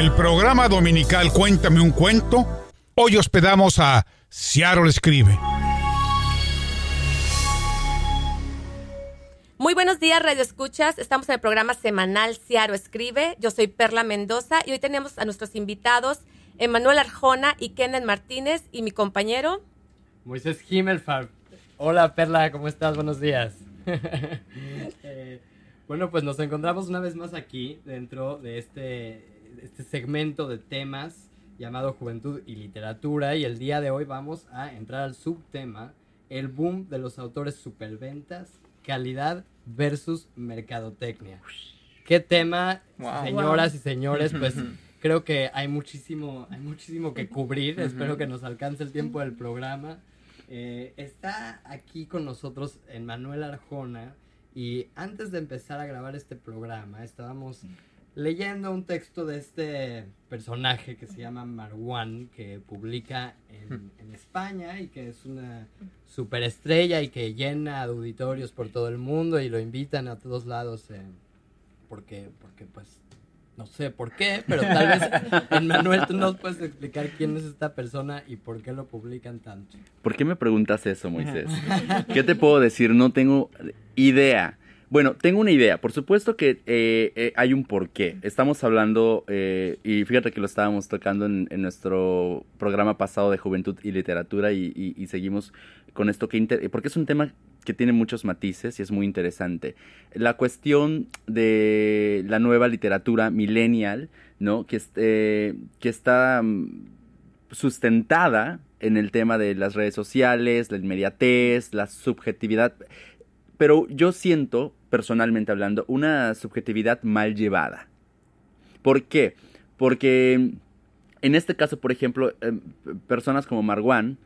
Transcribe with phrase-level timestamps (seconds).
[0.00, 2.46] el programa dominical Cuéntame un cuento,
[2.94, 5.38] hoy hospedamos a Ciaro Escribe.
[9.58, 10.98] Muy buenos días, Radio Escuchas.
[10.98, 13.36] Estamos en el programa semanal Ciaro Escribe.
[13.40, 16.20] Yo soy Perla Mendoza y hoy tenemos a nuestros invitados
[16.56, 19.60] Emanuel Arjona y Kenneth Martínez y mi compañero
[20.24, 21.28] Moisés Himmelfarb.
[21.76, 22.94] Hola Perla, ¿cómo estás?
[22.94, 23.54] Buenos días.
[25.02, 25.40] Eh,
[25.88, 31.28] bueno, pues nos encontramos una vez más aquí dentro de este, este segmento de temas
[31.58, 35.92] llamado Juventud y Literatura y el día de hoy vamos a entrar al subtema
[36.30, 41.42] el boom de los autores superventas, calidad versus mercadotecnia.
[42.06, 42.82] ¿Qué tema,
[43.24, 44.32] señoras y señores?
[44.38, 44.54] Pues
[45.00, 47.78] creo que hay muchísimo, hay muchísimo que cubrir.
[47.80, 49.98] Espero que nos alcance el tiempo del programa.
[50.48, 54.14] Eh, está aquí con nosotros Manuel Arjona
[54.54, 57.62] y antes de empezar a grabar este programa estábamos
[58.14, 64.88] leyendo un texto de este personaje que se llama Marwan que publica en, España y
[64.88, 65.66] que es una
[66.06, 70.90] superestrella y que llena auditorios por todo el mundo y lo invitan a todos lados
[70.90, 71.00] eh,
[71.88, 73.00] porque, porque pues
[73.56, 77.74] no sé por qué, pero tal vez, Manuel, tú nos puedes explicar quién es esta
[77.74, 79.76] persona y por qué lo publican tanto.
[80.00, 81.50] ¿Por qué me preguntas eso, Moisés?
[82.12, 82.90] ¿Qué te puedo decir?
[82.94, 83.50] No tengo
[83.96, 84.58] idea.
[84.90, 85.80] Bueno, tengo una idea.
[85.80, 88.16] Por supuesto que eh, eh, hay un porqué.
[88.22, 93.78] Estamos hablando, eh, y fíjate que lo estábamos tocando en, nuestro programa pasado de Juventud
[93.84, 95.52] y Literatura y, seguimos
[95.92, 97.32] con esto, que porque es un tema
[97.64, 99.76] que tiene muchos matices y es muy interesante.
[100.12, 104.08] La cuestión de la nueva literatura millennial,
[104.40, 104.66] ¿no?
[104.66, 104.76] Que,
[105.82, 106.86] está mm,
[107.52, 112.74] sustentada en el tema de las redes sociales, la inmediatez, la subjetividad.
[113.60, 117.88] Pero yo siento, personalmente hablando, una subjetividad mal llevada.
[118.80, 119.34] ¿Por qué?
[119.76, 120.52] Porque
[121.20, 122.60] en este caso, por ejemplo, em,
[123.06, 124.16] personas como Marwan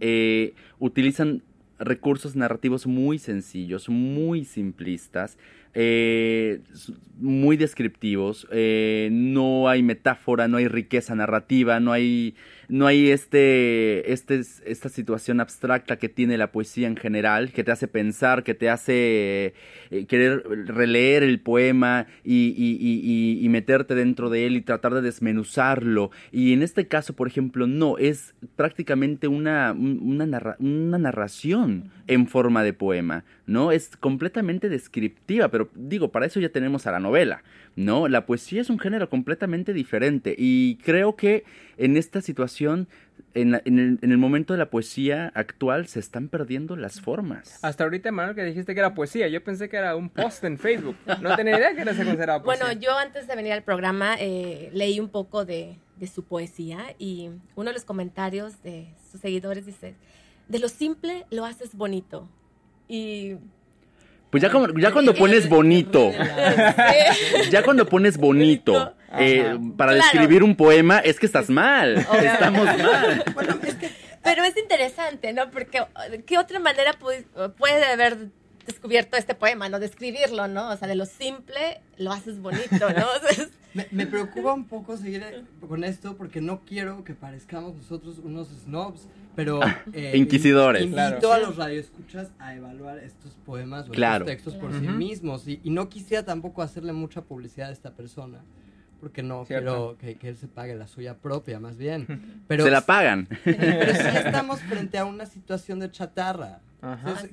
[0.00, 1.40] eh, utilizan
[1.78, 5.38] recursos narrativos muy sencillos, muy simplistas,
[5.74, 6.60] eh,
[7.18, 12.34] muy descriptivos, eh, no hay metáfora, no hay riqueza narrativa, no hay
[12.68, 17.72] no hay este, este, esta situación abstracta que tiene la poesía en general, que te
[17.72, 19.54] hace pensar, que te hace
[19.90, 26.10] eh, querer releer el poema y, meterte dentro de él y tratar de desmenuzarlo.
[26.32, 31.63] Y en este caso, por ejemplo, no, es prácticamente una, una narración
[32.06, 33.72] en forma de poema, ¿no?
[33.72, 37.42] Es completamente descriptiva, pero digo, para eso ya tenemos a la novela.
[37.76, 38.08] ¿no?
[38.08, 41.44] La poesía es un género completamente diferente y creo que
[41.76, 42.88] en esta situación,
[43.34, 43.54] en,
[44.00, 47.58] el, momento de la poesía actual, se están perdiendo las formas.
[47.62, 50.58] Hasta ahorita, Manuel, que dijiste que era poesía, yo pensé que era un post en
[50.58, 52.64] Facebook, no tenía idea que era se consideraba poesía.
[52.66, 56.94] Bueno, yo antes de venir al programa eh, leí un poco de, de su poesía
[56.98, 59.94] y uno de los comentarios de sus seguidores dice,
[60.48, 62.28] de lo simple lo haces bonito.
[62.88, 63.36] Y
[64.30, 66.10] pues ya, ya cuando pones bonito,
[67.50, 71.98] ya cuando pones bonito eh, para describir un poema, es que estás mal.
[71.98, 73.24] Estamos mal.
[74.24, 75.50] Pero es interesante, ¿no?
[75.50, 75.84] Porque
[76.26, 77.26] ¿qué otra manera puede,
[77.56, 78.30] puede haber
[78.66, 79.78] descubierto este poema, ¿no?
[79.78, 80.70] Describirlo, ¿no?
[80.70, 83.06] O sea, de lo simple lo haces bonito, ¿no?
[83.90, 89.08] me, preocupa un poco seguir con esto porque no quiero que parezcamos nosotros unos snobs,
[89.34, 89.60] pero...
[89.92, 90.82] Eh, inquisidores.
[90.82, 95.60] Invito a los radioescuchas a evaluar estos poemas o estos textos por sí mismos y,
[95.62, 98.40] y no quisiera tampoco hacerle mucha publicidad a esta persona
[99.04, 102.42] porque no quiero que, él se pague la suya propia, más bien.
[102.48, 103.28] Pero, se la pagan.
[103.44, 106.60] Pero sí estamos frente a una situación de chatarra.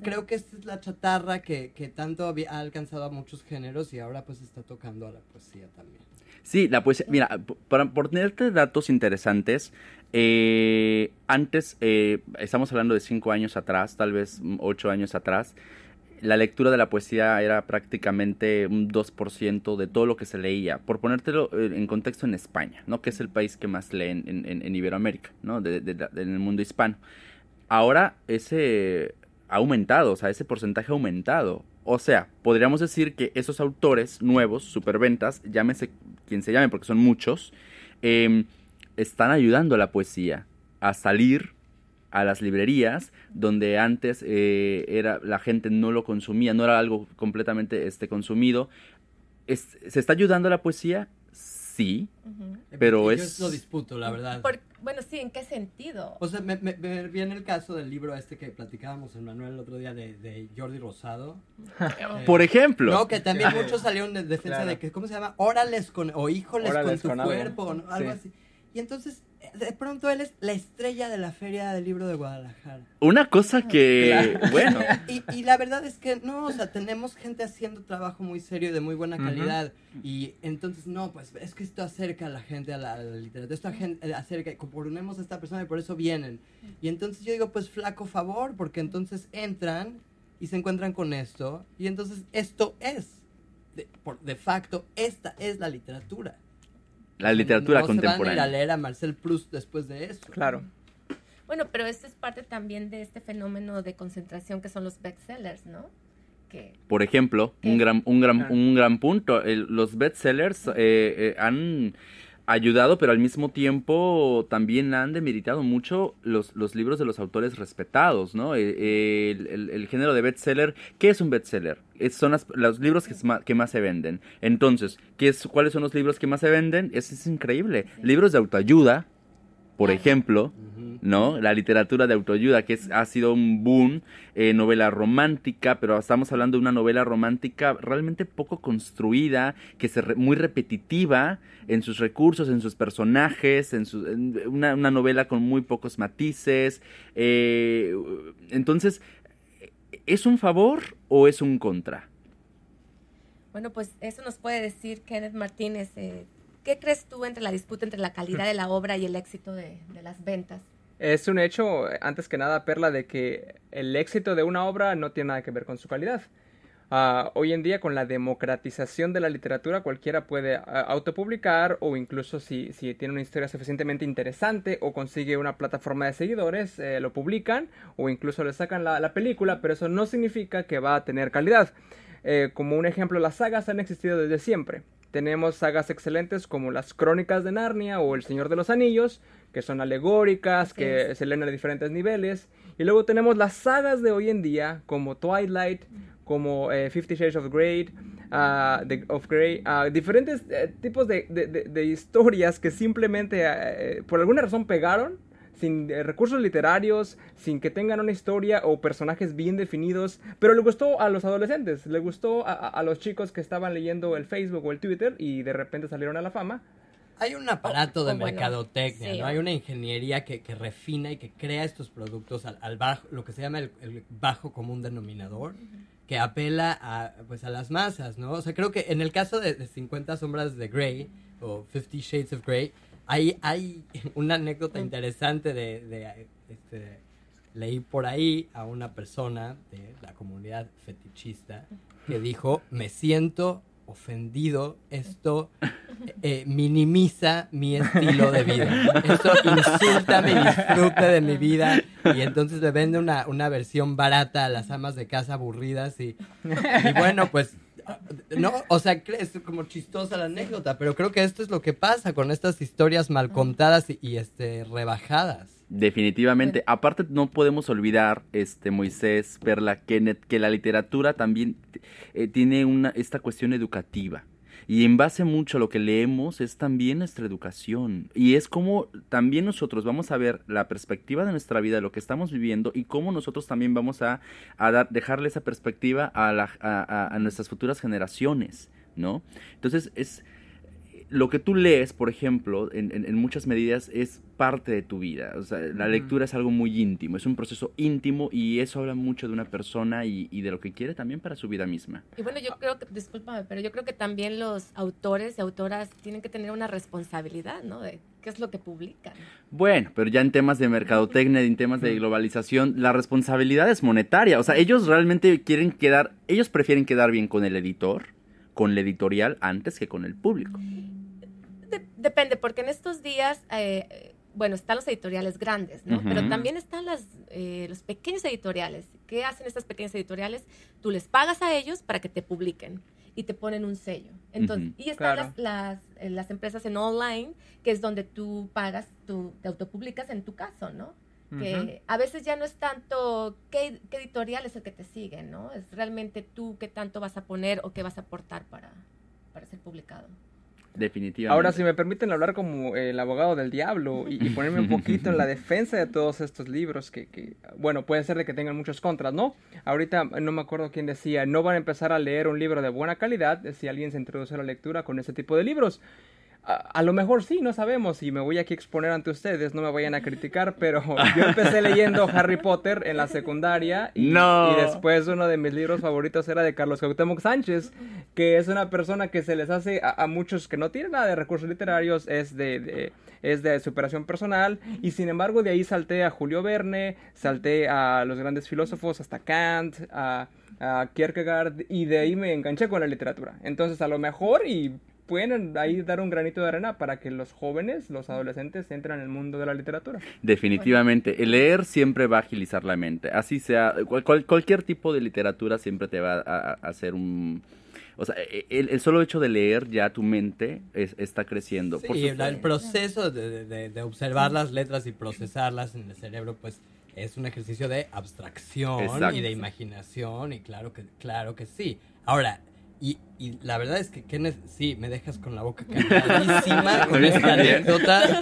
[0.01, 3.99] Creo que esta es la chatarra que, que tanto ha alcanzado a muchos géneros y
[3.99, 6.01] ahora pues está tocando a la poesía también.
[6.43, 7.05] Sí, la poesía.
[7.09, 9.73] Mira, para ponerte datos interesantes,
[10.13, 15.55] eh, antes, eh, estamos hablando de cinco años atrás, tal vez ocho años atrás,
[16.21, 20.77] la lectura de la poesía era prácticamente un 2% de todo lo que se leía.
[20.79, 23.01] Por ponértelo eh, en contexto en España, ¿no?
[23.01, 25.57] Que es el país que más lee en, Iberoamérica, ¿no?
[25.59, 26.97] en el mundo hispano.
[27.69, 29.15] Ahora ese
[29.51, 31.65] ha aumentado, o sea, ese porcentaje ha aumentado.
[31.83, 35.89] O sea, podríamos decir que esos autores nuevos, superventas, llámese
[36.25, 37.51] quien se llame porque son muchos,
[38.01, 38.45] em,
[38.95, 40.45] están ayudando a la poesía
[40.79, 41.51] a salir
[42.11, 47.07] a las librerías donde antes eh, era la gente no lo consumía, no era algo
[47.17, 48.69] completamente este, consumido.
[49.47, 51.09] ¿Se está ayudando a la poesía?
[51.81, 52.07] Sí,
[52.79, 53.39] pero Yo es...
[53.39, 54.41] lo disputo, la verdad.
[54.81, 56.15] bueno, sí, ¿en qué sentido?
[56.19, 59.53] O sea, me, me, me viene el caso del libro este que platicábamos en Manuel
[59.53, 61.37] el otro día de, de Jordi Rosado.
[61.79, 62.91] Eh, Por ejemplo.
[62.91, 64.69] No, que también muchos salieron de defensa Claro.
[64.69, 65.33] de que, ¿cómo se llama?
[65.37, 67.33] Órales con, o híjoles Órales con tu con algo.
[67.33, 68.17] cuerpo, o no- algo Sí.
[68.19, 68.31] así.
[68.73, 72.83] Y entonces, de pronto él es la estrella de la Feria del Libro de Guadalajara.
[72.99, 77.43] Una cosa que, bueno, Y, y la verdad es que no, o sea, tenemos gente
[77.43, 79.73] haciendo trabajo muy serio y de muy buena calidad.
[80.03, 83.15] Y entonces, no, pues es que esto acerca a la gente a la, a la
[83.17, 83.53] literatura.
[83.55, 86.39] Esto agen- eh, acerca, ponemos a esta persona y por eso vienen.
[86.81, 89.99] Y entonces yo digo, pues flaco favor, porque entonces entran
[90.39, 91.65] y se encuentran con esto.
[91.77, 93.07] Y entonces esto es,
[93.75, 96.37] de, por, de facto, esta es la literatura.
[97.21, 98.47] La literatura no se van a ir a contemporánea.
[98.47, 100.21] leer a Marcel Proust después de eso.
[100.31, 100.63] Claro.
[101.47, 105.65] Bueno, pero esto es parte también de este fenómeno de concentración que son los bestsellers,
[105.65, 105.89] ¿no?
[106.49, 109.41] Que Por ejemplo, un gran, un gran, un gran punto.
[109.43, 111.95] el- los bestsellers eh, eh, han
[112.51, 117.57] ayudado, pero al mismo tiempo también han demeritado mucho los, los libros de los autores
[117.57, 118.55] respetados, ¿no?
[118.55, 121.77] Eh, el, el- el género de bestseller, ¿qué es un bestseller?
[121.99, 124.21] Es- son las- los libros que, es ma- que más se venden.
[124.41, 126.91] Entonces, ¿qué es, ¿cuáles son los libros que más se venden?
[126.93, 127.85] Es, es increíble.
[128.03, 129.05] Libros de autoayuda,
[129.77, 130.51] por ejemplo.
[131.01, 131.39] ¿No?
[131.39, 134.01] La literatura de autoayuda, que ha sido un boom,
[134.35, 140.15] eh, novela romántica, pero estamos hablando de una novela romántica realmente poco construida, que es
[140.15, 143.85] muy repetitiva en sus recursos, en sus personajes, en,
[144.47, 146.81] una, una novela con muy pocos matices.
[147.15, 147.93] eh,
[148.49, 149.01] entonces,
[150.05, 152.07] ¿es un favor o es un contra?
[153.51, 155.91] Bueno, pues eso nos puede decir Kenneth Martínez.
[155.97, 156.25] eh,
[156.63, 159.51] ¿Qué crees tú entre la disputa entre la calidad de la obra y el éxito
[159.53, 160.61] de las ventas?
[161.01, 165.11] Es un hecho, antes que nada, Perla, de que el éxito de una obra no
[165.11, 166.21] tiene nada que ver con su calidad.
[166.91, 171.97] Ah, hoy en día, con la democratización de la literatura, cualquiera puede ah, autopublicar o
[171.97, 172.69] incluso si,
[172.99, 178.07] tiene una historia suficientemente interesante o consigue una plataforma de seguidores, eh, lo publican o
[178.07, 181.73] incluso le sacan la, la película, pero eso no significa que va a tener calidad.
[182.23, 184.83] Eh, como un ejemplo, las sagas han existido desde siempre.
[185.11, 189.21] Tenemos sagas excelentes como las Crónicas de Narnia o El Señor de los Anillos,
[189.53, 191.17] que son alegóricas, Así que es.
[191.17, 192.47] se leen a diferentes niveles.
[192.77, 195.81] Y luego tenemos las sagas de hoy en día, como Twilight,
[196.23, 197.89] como eh, Fifty Shades of Grey,
[198.85, 204.03] de- of Grey, ah, diferentes eh, tipos de, de- de- de historias que simplemente eh,
[204.07, 205.17] por alguna razón pegaron,
[205.61, 210.61] sin eh, recursos literarios, sin que tengan una historia o personajes bien definidos, pero le
[210.61, 214.25] gustó a los adolescentes, le gustó a, a- a los chicos que estaban leyendo el
[214.25, 216.61] Facebook o el Twitter y de repente salieron a la fama.
[217.19, 219.25] Hay un aparato O- de bueno, mercadotecnia, sí, ¿no?
[219.27, 223.23] Hay una ingeniería que, que refina y que crea estos productos al, al bajo, lo
[223.23, 225.53] que se llama el, el bajo común denominador,
[226.07, 228.31] que apela a, pues, a las masas, ¿no?
[228.31, 231.09] O sea, creo que en el caso de, de 50 sombras de Grey
[231.39, 232.73] o 50 Shades of Grey,
[233.11, 233.83] hay, hay
[234.15, 236.99] una anécdota interesante de, de, este,
[237.53, 241.67] leí por ahí a una persona de la comunidad fetichista
[242.07, 245.49] que dijo, me siento ofendido, esto
[246.21, 251.81] eh, minimiza mi estilo de vida, esto insulta mi disfrute de mi vida
[252.15, 256.15] y entonces le vende una, una versión barata a las amas de casa aburridas y,
[256.45, 257.57] y bueno, pues
[258.37, 261.73] no, o sea, es como chistosa la anécdota, pero creo que esto es lo que
[261.73, 265.49] pasa con estas historias mal contadas y, y, este rebajadas.
[265.69, 266.63] Definitivamente.
[266.67, 271.55] Aparte, no podemos olvidar, este Moisés, Perla, Kenneth, que la literatura también
[272.13, 274.25] eh, tiene una, esta cuestión educativa.
[274.67, 278.09] Y en base mucho a lo que leemos es también nuestra educación.
[278.13, 281.99] Y es como también nosotros vamos a ver la perspectiva de nuestra vida, lo que
[281.99, 284.21] estamos viviendo, y cómo nosotros también vamos a,
[284.57, 289.21] a dar, dejarle esa perspectiva a, la- a- nuestras futuras generaciones, ¿no?
[289.55, 290.23] Entonces, es
[291.11, 294.97] lo que tú lees, por ejemplo, en, en- en muchas medidas es parte de tu
[294.99, 295.33] vida.
[295.37, 298.95] O sea, la lectura es algo muy íntimo, es un proceso íntimo y eso habla
[298.95, 302.03] mucho de una persona y, y de lo que quiere también para su vida misma.
[302.17, 305.89] Y bueno, yo creo que, discúlpame, pero yo creo que también los autores y autoras
[306.01, 307.81] tienen que tener una responsabilidad, ¿no?
[307.81, 309.13] De qué es lo que publican.
[309.51, 314.39] Bueno, pero ya en temas de mercadotecnia, en temas de globalización, la responsabilidad es monetaria.
[314.39, 318.05] O sea, ellos realmente quieren quedar, ellos prefieren quedar bien con el editor,
[318.53, 320.59] con la editorial, antes que con el público.
[321.71, 326.01] De- depende, porque en estos días, eh, bueno, están los editoriales grandes, ¿no?
[326.03, 328.85] Pero también están las, eh, los pequeños editoriales.
[329.07, 330.45] ¿Qué hacen estas pequeñas editoriales?
[330.81, 332.81] Tú les pagas a ellos para que te publiquen
[333.15, 334.11] y te ponen un sello.
[334.31, 335.21] Entonces, y están Claro.
[335.23, 340.09] las, las, eh, las empresas en online, que es donde tú pagas, tú te autopublicas
[340.09, 340.93] en tu caso, ¿no?
[341.39, 345.23] que a veces ya no es tanto qué, qué editorial es el que te sigue,
[345.23, 345.49] ¿no?
[345.53, 348.73] Es realmente tú qué tanto vas a poner o qué vas a aportar para,
[349.31, 350.09] para ser publicado.
[350.73, 351.33] Definitivamente.
[351.33, 355.09] Ahora, si me permiten hablar como el abogado del diablo y, y ponerme un poquito
[355.09, 358.55] en la defensa de todos estos libros que, que, bueno, puede ser de que tengan
[358.55, 359.35] muchos contras, ¿no?
[359.65, 362.69] Ahorita no me acuerdo quién decía, no van a empezar a leer un libro de
[362.69, 365.81] buena calidad si alguien se introduce a la lectura con ese tipo de libros.
[366.43, 369.53] A, a, lo mejor sí, no sabemos, y me voy aquí a exponer ante ustedes,
[369.53, 370.83] no me vayan a criticar, pero
[371.15, 374.51] yo empecé leyendo Harry Potter en la secundaria y, no.
[374.51, 377.71] y después uno de mis libros favoritos era de Carlos Cuauhtémoc Sánchez,
[378.15, 381.05] que es una persona que se les hace a, a muchos que no tienen nada
[381.05, 385.63] de recursos literarios, es de, de, es de superación personal, y sin embargo de ahí
[385.63, 390.27] salté a Julio Verne, salté a los grandes filósofos, hasta Kant, a,
[390.59, 393.35] a Kierkegaard, y de ahí me enganché con la literatura.
[393.43, 397.33] Entonces a lo mejor y pueden ahí dar un granito de arena para que los
[397.33, 399.99] jóvenes, los adolescentes, entren en el mundo de la literatura.
[400.21, 405.01] Definitivamente, el leer siempre va a agilizar la mente, así sea, cual, cualquier tipo de
[405.01, 407.41] literatura siempre te va a, a hacer un...
[407.97, 408.15] O sea,
[408.49, 411.77] el, el, solo hecho de leer ya tu mente es, está creciendo.
[411.79, 416.35] Sí, Por el proceso de, de, de, observar las letras y procesarlas en el cerebro,
[416.39, 416.61] pues
[416.95, 419.15] es un ejercicio de abstracción Exacto.
[419.15, 421.77] y de imaginación, y claro que, claro que sí.
[422.05, 422.39] Ahora,
[422.81, 427.05] y, y, la verdad es que Kenneth, sí, me dejas con la boca calladísima con
[427.05, 428.21] esta anécdota.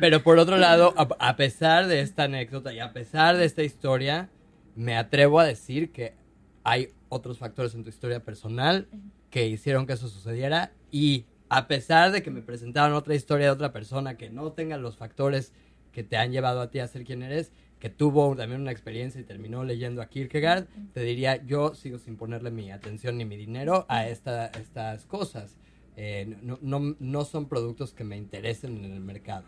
[0.00, 3.62] Pero por otro lado, a, a, pesar de esta anécdota y a pesar de esta
[3.62, 4.28] historia,
[4.74, 6.14] me atrevo a decir que
[6.64, 8.88] hay otros factores en tu historia personal
[9.30, 10.72] que hicieron que eso sucediera.
[10.90, 14.76] Y a pesar de que me presentaron otra historia de otra persona que no tenga
[14.76, 15.52] los factores
[15.92, 19.20] que te han llevado a ti a ser quien eres, que tuvo también una experiencia
[19.20, 23.36] y terminó leyendo a Kierkegaard, te diría, yo sigo sin ponerle mi atención ni mi
[23.36, 25.56] dinero a esta, estas cosas.
[25.96, 29.44] Eh, no, no, no son productos que me interesen en el mercado.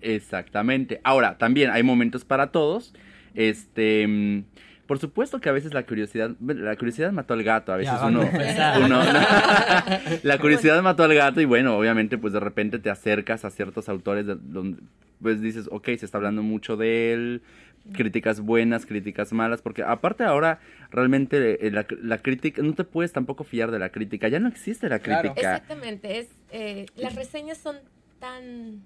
[0.00, 1.00] Exactamente.
[1.04, 2.94] Ahora, también hay momentos para todos.
[3.34, 4.44] Este...
[4.86, 8.06] Por supuesto que a veces la curiosidad, la curiosidad mató al gato, a veces ya,
[8.06, 8.20] uno,
[8.84, 9.02] uno
[10.22, 13.88] la curiosidad mató al gato y bueno, obviamente pues de repente te acercas a ciertos
[13.88, 14.80] autores de, donde
[15.20, 17.42] pues dices, ok, se está hablando mucho de él,
[17.92, 23.44] críticas buenas, críticas malas, porque aparte ahora realmente la, la, crítica, no te puedes tampoco
[23.44, 25.34] fiar de la crítica, ya no existe la crítica.
[25.34, 25.56] Claro.
[25.56, 27.76] Exactamente, es, eh, las reseñas son
[28.18, 28.82] tan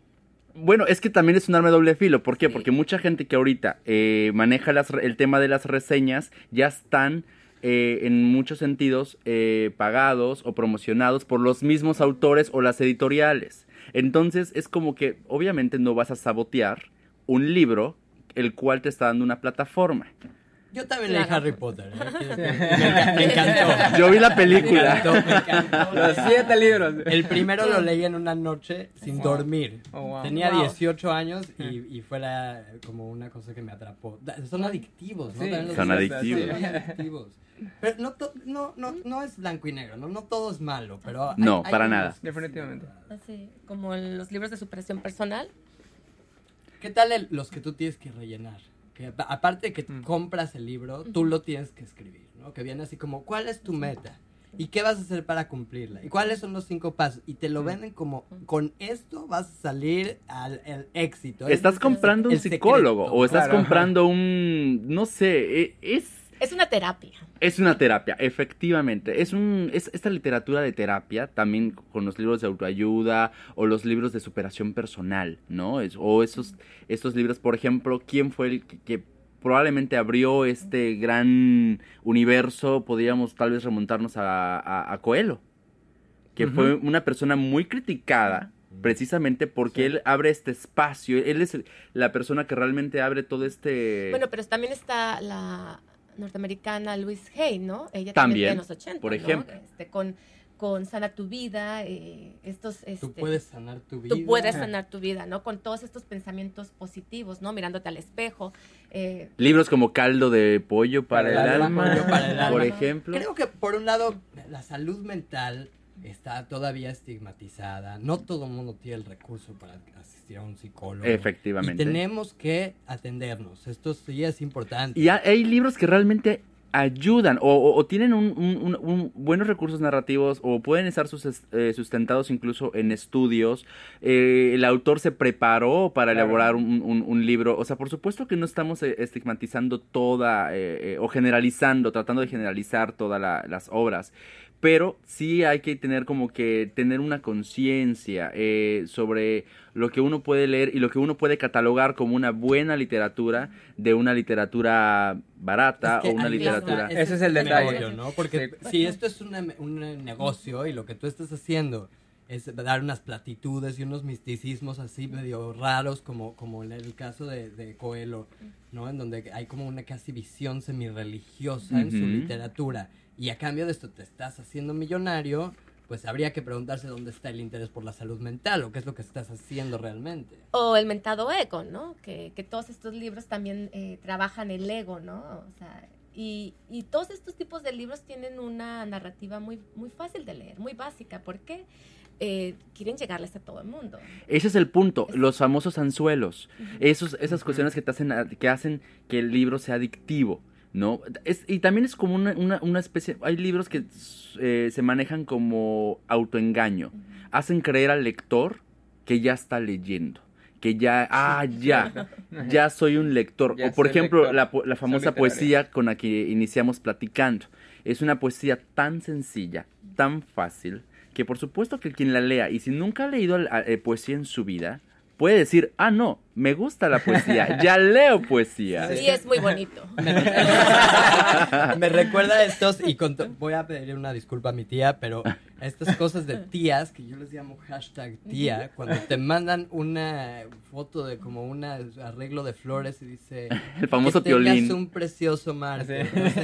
[0.54, 2.22] bueno, es que también es un arma de doble filo.
[2.22, 2.46] ¿Por qué?
[2.46, 2.52] Sí.
[2.52, 7.24] Porque mucha gente que ahorita eh, maneja las, el tema de las reseñas ya están
[7.62, 13.66] eh, en muchos sentidos eh, pagados o promocionados por los mismos autores o las editoriales.
[13.92, 16.90] Entonces es como que obviamente no vas a sabotear
[17.26, 17.96] un libro
[18.34, 20.06] el cual te está dando una plataforma.
[20.72, 21.92] Yo también leí Harry Potter.
[21.92, 22.36] ¿eh?
[22.36, 23.98] Me, me, encantó.
[23.98, 24.94] Yo vi la película.
[24.94, 25.94] Me encantó, me encantó.
[25.94, 26.94] Los siete libros.
[27.06, 29.24] El primero lo leí en una noche sin wow.
[29.24, 29.82] dormir.
[29.92, 30.22] Oh, wow.
[30.22, 30.62] Tenía wow.
[30.62, 34.18] 18 años y, y, fue la, como una cosa que me atrapó.
[34.48, 35.44] Son adictivos, ¿no?
[35.44, 35.50] Sí.
[35.74, 36.46] Son adictivos.
[36.46, 37.28] Son adictivos.
[37.80, 41.30] Pero no, no, no, no es blanco y negro, no, no todo es malo, pero...
[41.30, 42.16] Hay, no, hay para nada.
[42.22, 42.86] Definitivamente.
[43.10, 45.48] Así, como los libros de superación personal.
[46.80, 48.58] ¿Qué tal el, los que tú tienes que rellenar?
[49.00, 50.02] Que aparte de que mm.
[50.02, 52.52] compras el libro, tú lo tienes que escribir, ¿no?
[52.52, 54.20] Que viene así como, ¿cuál es tu meta?
[54.58, 56.04] ¿Y qué vas a hacer para cumplirla?
[56.04, 57.22] ¿Y cuáles son los cinco pasos?
[57.24, 61.48] Y te lo venden como, con esto vas a salir al, al éxito.
[61.48, 63.18] Estás es, comprando un psicólogo secreto.
[63.18, 63.58] o estás claro.
[63.58, 66.19] comprando un, no sé, e, es...
[66.40, 67.12] Es una terapia.
[67.38, 69.20] Es una terapia, efectivamente.
[69.20, 73.84] Es un es esta literatura de terapia, también con los libros de autoayuda o los
[73.84, 75.82] libros de superación personal, ¿no?
[75.82, 76.54] Es, o esos
[76.88, 79.04] estos libros, por ejemplo, ¿quién fue el que, que
[79.42, 82.86] probablemente abrió este gran universo?
[82.86, 85.40] Podríamos tal vez remontarnos a, a, a Coelho,
[86.34, 86.54] que uh -huh.
[86.54, 89.86] fue una persona muy criticada precisamente porque sí.
[89.86, 91.58] él abre este espacio, él es
[91.92, 94.08] la persona que realmente abre todo este...
[94.10, 95.80] Bueno, pero también está la
[96.20, 97.88] norteamericana Louise Hay, ¿no?
[97.92, 99.54] Ella también, en los 80, por ejemplo.
[99.54, 99.60] ¿no?
[99.60, 100.16] Este, con,
[100.56, 102.82] con Sana tu vida, eh, estos...
[102.84, 104.14] Este, tú puedes sanar tu vida.
[104.14, 105.42] Tú puedes sanar tu vida, ¿no?
[105.42, 107.52] Con todos estos pensamientos positivos, ¿no?
[107.52, 108.52] Mirándote al espejo.
[108.90, 112.62] Eh, Libros como Caldo de Pollo para, el, el, alma, pollo para el alma, por
[112.62, 113.16] ejemplo.
[113.16, 114.14] Creo que por un lado
[114.48, 115.70] la salud mental
[116.04, 117.98] está todavía estigmatizada.
[117.98, 121.04] No todo el mundo tiene el recurso para asistir a un psicólogo.
[121.06, 121.82] Efectivamente.
[121.82, 123.66] Y tenemos que atendernos.
[123.66, 124.98] Esto sí es importante.
[124.98, 126.42] Y hay libros que realmente
[126.72, 131.26] ayudan o, o, o tienen un, un, un, buenos recursos narrativos o pueden estar sus,
[131.52, 133.66] eh, sustentados incluso en estudios.
[134.00, 136.26] Eh, el autor se preparó para claro.
[136.26, 137.58] elaborar un, libro.
[137.58, 142.28] O sea, por supuesto que no estamos eh, estigmatizando toda eh, o generalizando, tratando de
[142.28, 144.12] generalizar todas la, las obras
[144.60, 150.22] pero sí hay que tener como que tener una conciencia eh, sobre lo que uno
[150.22, 155.18] puede leer y lo que uno puede catalogar como una buena literatura de una literatura
[155.36, 156.86] barata es que o una literatura...
[156.88, 157.72] Ese, ese es el detalle.
[157.72, 158.10] Negocio, ¿no?
[158.10, 158.70] Porque sí.
[158.70, 161.88] si esto es una, un negocio y lo que tú estás haciendo
[162.30, 167.26] es dar unas platitudes y unos misticismos así medio raros, como, como en el caso
[167.26, 168.28] de, de Coelho,
[168.70, 168.88] ¿no?
[168.88, 172.90] En donde hay como una casi visión semi-religiosa en su literatura.
[173.20, 175.52] Y a cambio de esto te estás haciendo millonario,
[175.88, 178.86] pues habría que preguntarse dónde está el interés por la salud mental o qué es
[178.86, 180.38] lo que estás haciendo realmente.
[180.52, 181.96] O el mentado ego, ¿no?
[182.00, 185.18] Que, que todos estos libros también eh, trabajan el ego, ¿no?
[185.18, 190.24] O sea, y, y todos estos tipos de libros tienen una narrativa muy, muy fácil
[190.24, 191.66] de leer, muy básica, porque
[192.20, 193.98] eh, quieren llegarles a todo el mundo.
[194.28, 196.48] Ese es el punto, los famosos anzuelos,
[196.78, 200.40] esos, esas cuestiones que te hacen, que hacen que el libro sea adictivo,
[200.72, 201.00] ¿no?
[201.24, 203.84] Es, y también es como una, una, una especie, hay libros que
[204.38, 206.92] eh, se manejan como autoengaño,
[207.30, 208.60] hacen creer al lector
[209.04, 210.20] que ya está leyendo,
[210.60, 212.08] que ya, ah, ya,
[212.48, 213.56] ya soy un lector.
[213.58, 214.34] Ya o por ejemplo, lector.
[214.34, 217.46] la, po- la famosa poesía con la que iniciamos platicando.
[217.84, 220.82] Es una poesía tan sencilla, tan fácil,
[221.14, 224.14] que por supuesto que quien la lea, y si nunca ha leído la- eh, poesía
[224.16, 224.80] en su vida,
[225.16, 228.92] puede decir, ah, no, me gusta la poesía, ya leo poesía.
[229.00, 229.84] Y es muy bonito.
[231.78, 235.22] Me recuerda a estos, y con voy a pedir una disculpa a mi tía, pero
[235.24, 240.44] a estas cosas de tías, que yo les llamo hashtag tía, cuando te mandan una
[240.70, 243.48] foto de como un arreglo de flores y dice...
[243.80, 246.08] El famoso que tengas un precioso martes.
[246.12, 246.40] Sí.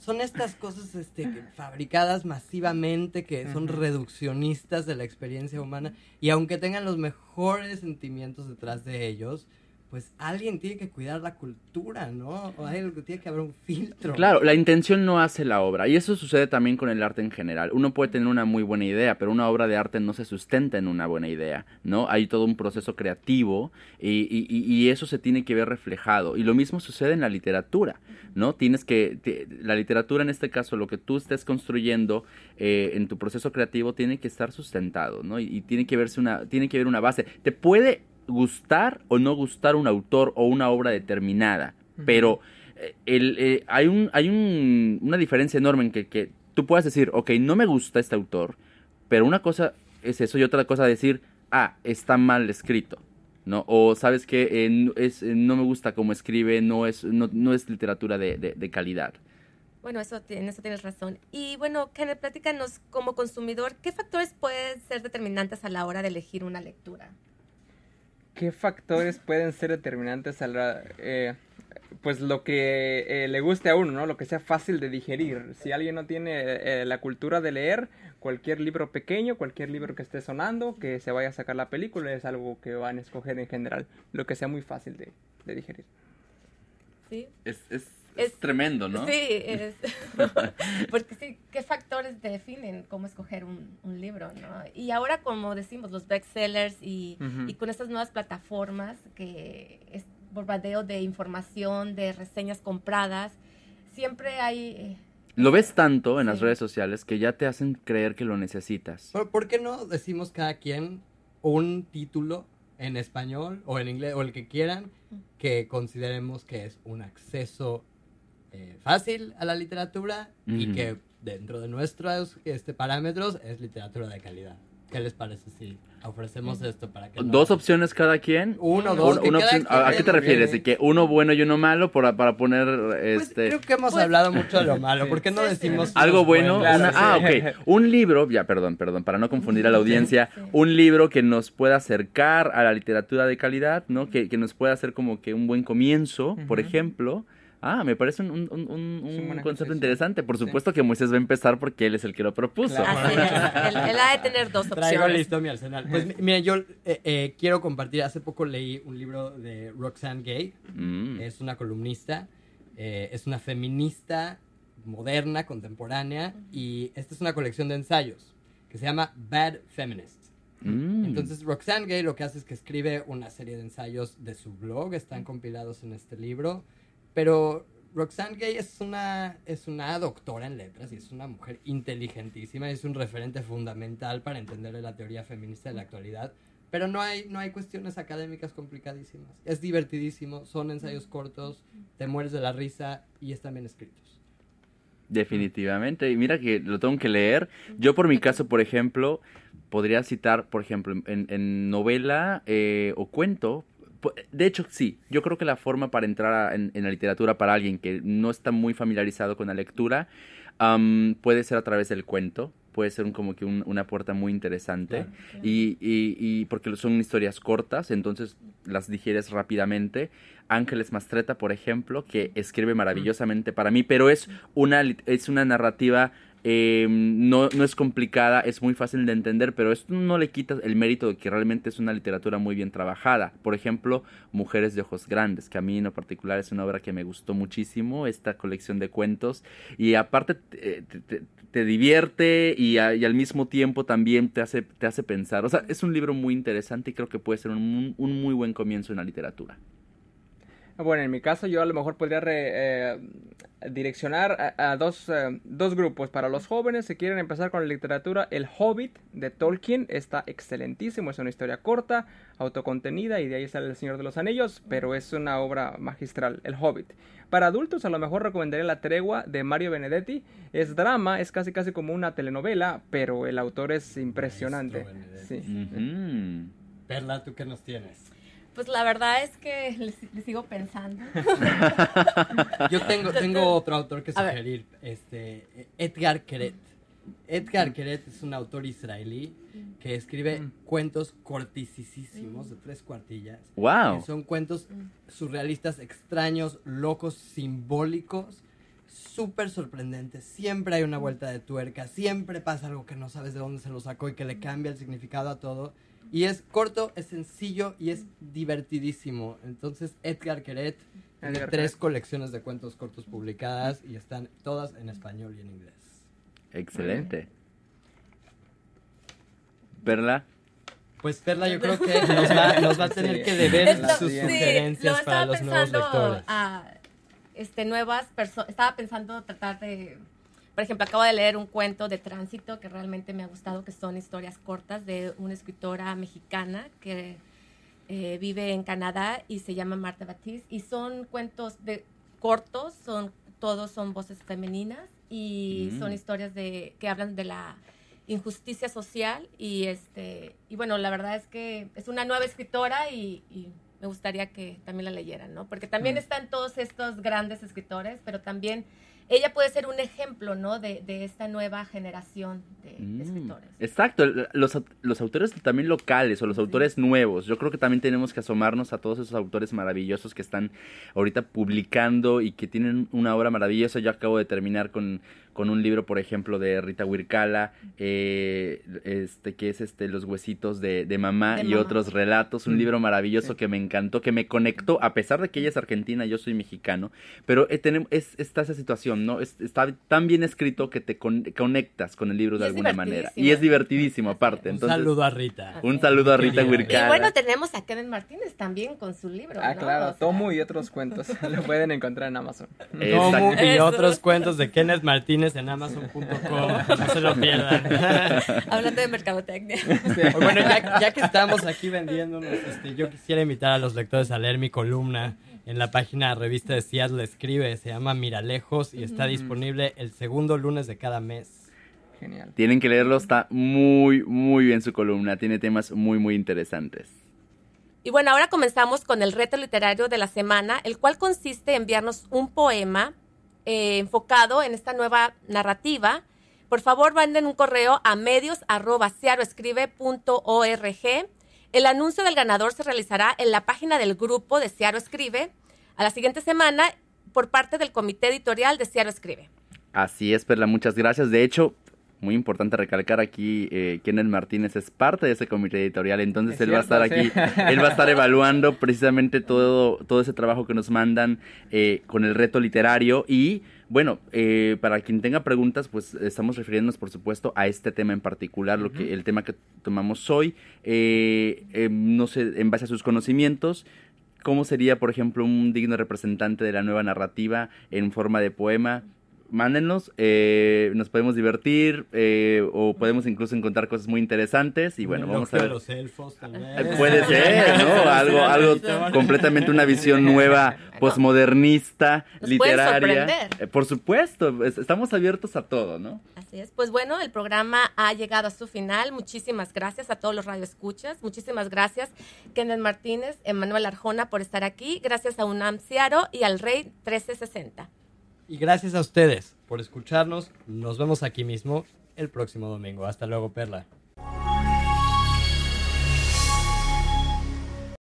[0.00, 6.58] Son estas cosas este, fabricadas masivamente, que son reduccionistas de la experiencia humana, y aunque
[6.58, 9.46] tengan los mejores sentimientos detrás de ellos,
[9.90, 12.54] pues alguien tiene que cuidar la cultura, ¿no?
[12.56, 14.14] O hay- tiene que haber un filtro.
[14.14, 15.86] Claro, la intención no hace la obra.
[15.86, 17.68] Y eso sucede también con el arte en general.
[17.74, 20.78] Uno puede tener una muy buena idea, pero una obra de arte no se sustenta
[20.78, 22.08] en una buena idea, ¿no?
[22.08, 26.38] Hay todo un proceso creativo y, y- y- eso se tiene que ver reflejado.
[26.38, 28.00] Y lo mismo sucede en la literatura,
[28.34, 28.54] ¿no?
[28.54, 29.18] Tienes que,
[29.60, 32.24] la literatura en este caso, lo que tú estés construyendo
[32.56, 35.38] eh, en tu proceso creativo tiene que estar sustentado, ¿no?
[35.38, 37.24] Y, y tiene que verse una, tiene que haber una base.
[37.42, 41.74] Te puede gustar o no gustar un autor o una obra determinada,
[42.06, 42.40] pero
[42.76, 46.84] eh, el, eh, hay, un, hay un- una diferencia enorme en que, que tú puedas
[46.84, 48.56] decir, ok, no me gusta este autor,
[49.08, 51.20] pero una cosa es eso y otra cosa decir,
[51.50, 52.98] ah, está mal escrito,
[53.44, 53.64] ¿no?
[53.68, 57.68] O sabes que es, eh, no me gusta cómo escribe, no es, no, no es
[57.68, 59.14] literatura de, de- de calidad.
[59.82, 61.18] Bueno, eso, en eso tienes razón.
[61.32, 66.08] Y bueno, Kenneth, platícanos como consumidor, ¿qué factores pueden ser determinantes a la hora de
[66.08, 67.10] elegir una lectura?
[68.34, 71.34] ¿Qué factores pueden ser determinantes a la, eh,
[72.00, 74.06] pues lo que eh, le guste a uno, ¿no?
[74.06, 75.54] Lo que sea fácil de digerir.
[75.54, 80.02] Si alguien no tiene eh, la cultura de leer, cualquier libro pequeño, cualquier libro que
[80.02, 83.38] esté sonando, que se vaya a sacar la película, es algo que van a escoger
[83.38, 83.86] en general.
[84.12, 85.12] Lo que sea muy fácil de,
[85.44, 85.84] de digerir.
[87.10, 87.28] ¿Sí?
[87.44, 89.06] Es, es, Es- tremendo, ¿no?
[89.06, 89.74] Sí, es,
[90.90, 94.32] porque sí, ¿qué factores definen cómo escoger un, un libro?
[94.34, 94.48] ¿no?
[94.74, 97.48] Y ahora, como decimos, los bestsellers y, Ujú.
[97.48, 103.32] y con estas nuevas plataformas que es bombardeo de información, de reseñas compradas,
[103.92, 104.58] siempre hay...
[104.78, 104.96] eh,
[105.36, 106.44] Lo ves tanto en las Sí.
[106.44, 109.10] redes sociales que ya te hacen creer que lo necesitas.
[109.12, 111.02] ¿Por, por qué no decimos cada quien
[111.42, 112.46] un título
[112.78, 114.90] en español o en inglés o el que quieran
[115.38, 117.84] que consideremos que es un acceso
[118.52, 120.74] eh, fácil a la literatura y Ujú.
[120.74, 124.56] que dentro de nuestros este, parámetros es literatura de calidad?
[124.90, 128.56] ¿Qué les parece si ofrecemos esto para que no- Dos opciones cada quien.
[128.60, 130.50] Uno, Un- dos, Un- una opción- ¿A qué te refieres?
[130.50, 130.62] bien.
[130.62, 133.92] ¿De que uno bueno y uno malo para, para poner Pues este creo que hemos
[133.92, 135.08] Pues- hablado mucho de lo malo.
[135.08, 135.54] ¿Por qué no Sí, sí.
[135.68, 136.58] decimos algo bueno?
[136.58, 136.76] buenos?
[136.78, 137.38] una- Claro, ah, sí.
[137.38, 137.54] ok.
[137.66, 140.40] Un libro, ya, perdón, perdón, para no confundir a la audiencia, Sí.
[140.52, 144.10] un libro que nos pueda acercar a la literatura de calidad, ¿no?
[144.10, 146.68] Que, que nos pueda hacer como que un buen comienzo, por Ujú.
[146.68, 147.24] ejemplo.
[147.64, 150.22] Ah, me parece un, un- un- un- concepto interesante.
[150.24, 150.44] Por Sí.
[150.44, 152.74] supuesto que Moisés va a empezar porque él es el que lo propuso.
[152.74, 152.98] Claro.
[152.98, 155.16] Así es, él, él ha de tener dos Traigo opciones.
[155.18, 155.86] listo mi arsenal.
[155.88, 156.66] Pues mi- mira, yo eh,
[157.04, 158.02] eh, quiero compartir.
[158.02, 160.54] Hace poco leí un libro de Roxane Gay.
[160.74, 161.20] Mm.
[161.20, 162.28] Es una columnista,
[162.76, 164.40] eh, es una feminista
[164.84, 166.34] moderna, contemporánea.
[166.50, 168.34] Y esta es una colección de ensayos
[168.68, 170.20] que se llama Bad Feminist.
[170.62, 171.04] Mm.
[171.04, 174.52] Entonces, Roxane Gay lo que hace es que escribe una serie de ensayos de su
[174.52, 176.64] blog, están compilados en este libro,
[177.14, 182.70] pero Roxane Gay es una, es una doctora en letras y es una mujer inteligentísima
[182.70, 186.32] y es un referente fundamental para entender la teoría feminista de la actualidad,
[186.70, 189.30] pero no hay, no hay cuestiones académicas complicadísimas.
[189.44, 191.62] Es divertidísimo, son ensayos cortos,
[191.98, 194.22] te mueres de la risa y están bien escritos.
[195.12, 196.10] Definitivamente.
[196.10, 197.50] Y mira que lo tengo que leer.
[197.78, 199.20] Yo por mi caso, por ejemplo,
[199.68, 203.66] podría citar, por ejemplo, en, en novela eh, o cuento.
[204.32, 204.98] De hecho, sí.
[205.10, 208.00] Yo creo que la forma para entrar a- en, en la literatura para alguien que
[208.02, 210.08] no está muy familiarizado con la lectura
[211.22, 212.52] puede ser a través del cuento.
[212.72, 215.04] puede ser un, como que un- una puerta muy interesante.
[215.42, 220.08] Y, y- y porque son historias cortas, entonces las digieres rápidamente.
[220.48, 226.12] Ángeles Mastreta, por ejemplo, que escribe maravillosamente para mí, pero es una, es una narrativa
[226.44, 230.56] eh, no, no es complicada, es muy fácil de entender, pero esto no le quita
[230.62, 233.32] el mérito de que realmente es una literatura muy bien trabajada.
[233.42, 234.02] Por ejemplo,
[234.32, 237.04] Mujeres de Ojos Grandes, que a mí en lo particular es una obra que me
[237.04, 239.44] gustó muchísimo, esta colección de cuentos,
[239.78, 245.02] y aparte eh, te, te divierte y, al mismo tiempo también te hace, te hace
[245.02, 245.44] pensar.
[245.44, 248.54] O sea, es un libro muy interesante y creo que puede ser un muy buen
[248.54, 249.58] comienzo en la literatura.
[250.82, 252.50] Bueno, en mi caso yo a lo mejor podría re-
[252.94, 253.00] eh,
[253.70, 256.10] direccionar a, a dos, eh, dos grupos.
[256.10, 261.10] Para los jóvenes, si quieren empezar con la literatura, El Hobbit de Tolkien está excelentísimo.
[261.10, 262.06] Es una historia corta,
[262.38, 266.40] autocontenida y de ahí sale El Señor de los Anillos, pero es una obra magistral,
[266.44, 266.92] El Hobbit.
[267.30, 270.22] Para adultos a lo mejor recomendaría La Tregua de Mario Benedetti.
[270.52, 274.84] Es drama, es casi casi como una telenovela, pero el autor es impresionante.
[275.26, 275.40] Sí.
[276.86, 278.11] Perla, ¿tú qué nos tienes?
[278.54, 281.02] Pues la verdad es que le, le sigo pensando.
[282.70, 286.54] Yo tengo, tengo otro autor que sugerir, este, Edgar Keret.
[287.26, 289.34] Edgar Keret es un autor israelí
[289.80, 293.40] que escribe cuentos cortisísimos de tres cuartillas.
[293.56, 294.02] Wow.
[294.02, 294.68] son cuentos
[295.08, 298.44] surrealistas, extraños, locos, simbólicos,
[298.86, 300.24] súper sorprendentes.
[300.24, 303.70] Siempre hay una vuelta de tuerca, siempre pasa algo que no sabes de dónde se
[303.70, 305.72] lo sacó y que le cambia el significado a todo.
[306.10, 309.38] Y es corto, es sencillo y es divertidísimo.
[309.44, 310.76] Entonces, Edgar Queret
[311.20, 311.80] tiene Edgar tres Queret.
[311.80, 315.74] colecciones de cuentos cortos publicadas y están todas en español y en inglés.
[316.52, 317.28] Excelente.
[319.84, 320.24] Perla.
[321.00, 323.22] Pues Perla, yo creo que nos va, nos va a tener Sí.
[323.24, 326.22] que deber Esto- sus sí, sugerencias lo para los nuevos lectores.
[326.28, 326.74] a
[327.34, 328.48] este, nuevas personas.
[328.50, 329.98] Estaba pensando tratar de.
[330.54, 333.72] Por ejemplo, acabo de leer un cuento de tránsito que realmente me ha gustado, que
[333.72, 337.16] son historias cortas de una escritora mexicana que
[337.88, 340.44] eh, vive en Canadá y se llama Marta Batiz.
[340.50, 341.84] Y son cuentos de
[342.20, 345.78] cortos, son todos son voces femeninas y Mm.
[345.80, 347.56] son historias de que hablan de la
[348.06, 353.24] injusticia social y este y bueno la verdad es que es una nueva escritora y,
[353.30, 353.48] y
[353.80, 355.98] me gustaría que también la leyeran no porque también Mm.
[355.98, 358.64] están todos estos grandes escritores pero también
[359.16, 363.48] ella puede ser un ejemplo no de, de esta nueva generación de, de Mm, escritores
[363.60, 366.40] Exacto, los, los autores también locales o los Sí.
[366.40, 367.26] autores nuevos.
[367.26, 370.50] Yo creo que también tenemos que asomarnos a todos esos autores maravillosos que están
[370.94, 373.78] ahorita publicando y que tienen una obra maravillosa.
[373.78, 375.00] Yo acabo de terminar con,
[375.32, 380.60] con un libro, por ejemplo, de Rita Huircala, eh, este, que es este Los huesitos
[380.60, 381.60] de, de mamá De y mamá.
[381.62, 382.46] otros relatos.
[382.46, 383.36] Un Mm, libro maravilloso sí.
[383.38, 386.34] que me encantó, que me conectó, a pesar de que ella es argentina, yo soy
[386.34, 386.90] mexicano,
[387.26, 389.20] pero eh, tenem- es, está esa situación, ¿no?
[389.20, 393.12] Es- está tan bien escrito que te con- conectas con el libro de alguna manera.
[393.16, 394.48] Y es divertidísimo aparte.
[394.48, 395.60] Un Entonces, saludo a Rita.
[395.62, 396.44] un saludo a Rita.
[396.44, 396.84] Huircala.
[396.86, 399.60] y bueno tenemos a Kevin Martínez también con su libro Ah, ¿no?
[399.60, 401.08] claro, O sea, Tomo y otros cuentos.
[401.30, 402.48] Lo pueden encontrar en Amazon.
[402.72, 403.44] Tomu Exacto.
[403.44, 406.02] y otros cuentos de Kenneth Martínez en amazon.com.
[406.02, 407.62] No se lo pierdan.
[408.50, 409.56] hablando de mercadotecnia
[410.14, 414.18] Bueno, ya, ya que estamos aquí vendiéndonos, este, yo quisiera invitar a los lectores a
[414.18, 417.56] leer mi columna en la página revista de Seattle Escribe.
[417.56, 421.50] Se llama Miralejos y está disponible el segundo lunes de cada mes.
[421.98, 422.32] Genial.
[422.34, 425.16] Tienen que leerlo, está muy, muy bien su columna.
[425.16, 426.88] Tiene temas muy, muy interesantes.
[427.84, 431.62] Y bueno, ahora comenzamos con el reto literario de la semana, el cual consiste en
[431.62, 432.94] enviarnos un poema
[433.44, 436.04] eh, enfocado en esta nueva narrativa.
[436.48, 441.08] Por favor, manden un correo a medios arroba searoescribe.org.
[441.52, 445.32] El anuncio del ganador se realizará en la página del grupo de Searo Escribe
[445.76, 446.64] a la siguiente semana
[447.12, 449.28] por parte del comité editorial de Searo Escribe.
[449.74, 451.10] Así es, Perla, muchas gracias.
[451.10, 451.54] De hecho,
[452.00, 456.40] muy importante recalcar aquí, eh, Kenneth Martínez es parte de ese comité editorial, entonces Es
[456.40, 457.12] él va a estar aquí,
[457.46, 462.06] él va a estar evaluando precisamente todo, todo ese trabajo que nos mandan eh, con
[462.06, 467.32] el reto literario y bueno, eh, para quien tenga preguntas, pues estamos refiriéndonos por supuesto
[467.36, 472.06] a este tema en particular, lo que el tema que tomamos hoy, eh, eh, no
[472.06, 473.64] sé, en base a sus conocimientos,
[474.22, 478.84] ¿Cómo sería, por ejemplo, un digno representante de la nueva narrativa en forma de poema?
[479.32, 485.06] Mándenos, eh, nos podemos divertir eh, o podemos incluso encontrar cosas muy interesantes y bueno,
[485.06, 485.50] vamos a ver.
[485.50, 486.42] los elfos, tal vez.
[486.42, 487.72] Eh, Puede ser, ¿no?
[487.90, 488.56] Algo, algo
[488.92, 492.72] completamente una visión nueva, posmodernista, literaria.
[493.06, 493.28] sorprender.
[493.40, 496.00] Eh, por supuesto, es- estamos abiertos a todo, ¿no?
[496.16, 496.50] Así es.
[496.50, 498.92] Pues bueno, el programa ha llegado a su final.
[498.92, 501.02] Muchísimas gracias a todos los radioescuchas.
[501.02, 501.90] Muchísimas gracias,
[502.34, 504.80] Kenneth Martínez, Emanuel Arjona, por estar aquí.
[504.84, 507.70] Gracias a UNAM Ciaro y al Rey 1360.
[508.32, 510.30] Y gracias a ustedes por escucharnos.
[510.46, 511.66] Nos vemos aquí mismo
[511.96, 512.86] el próximo domingo.
[512.86, 513.66] Hasta luego, Perla.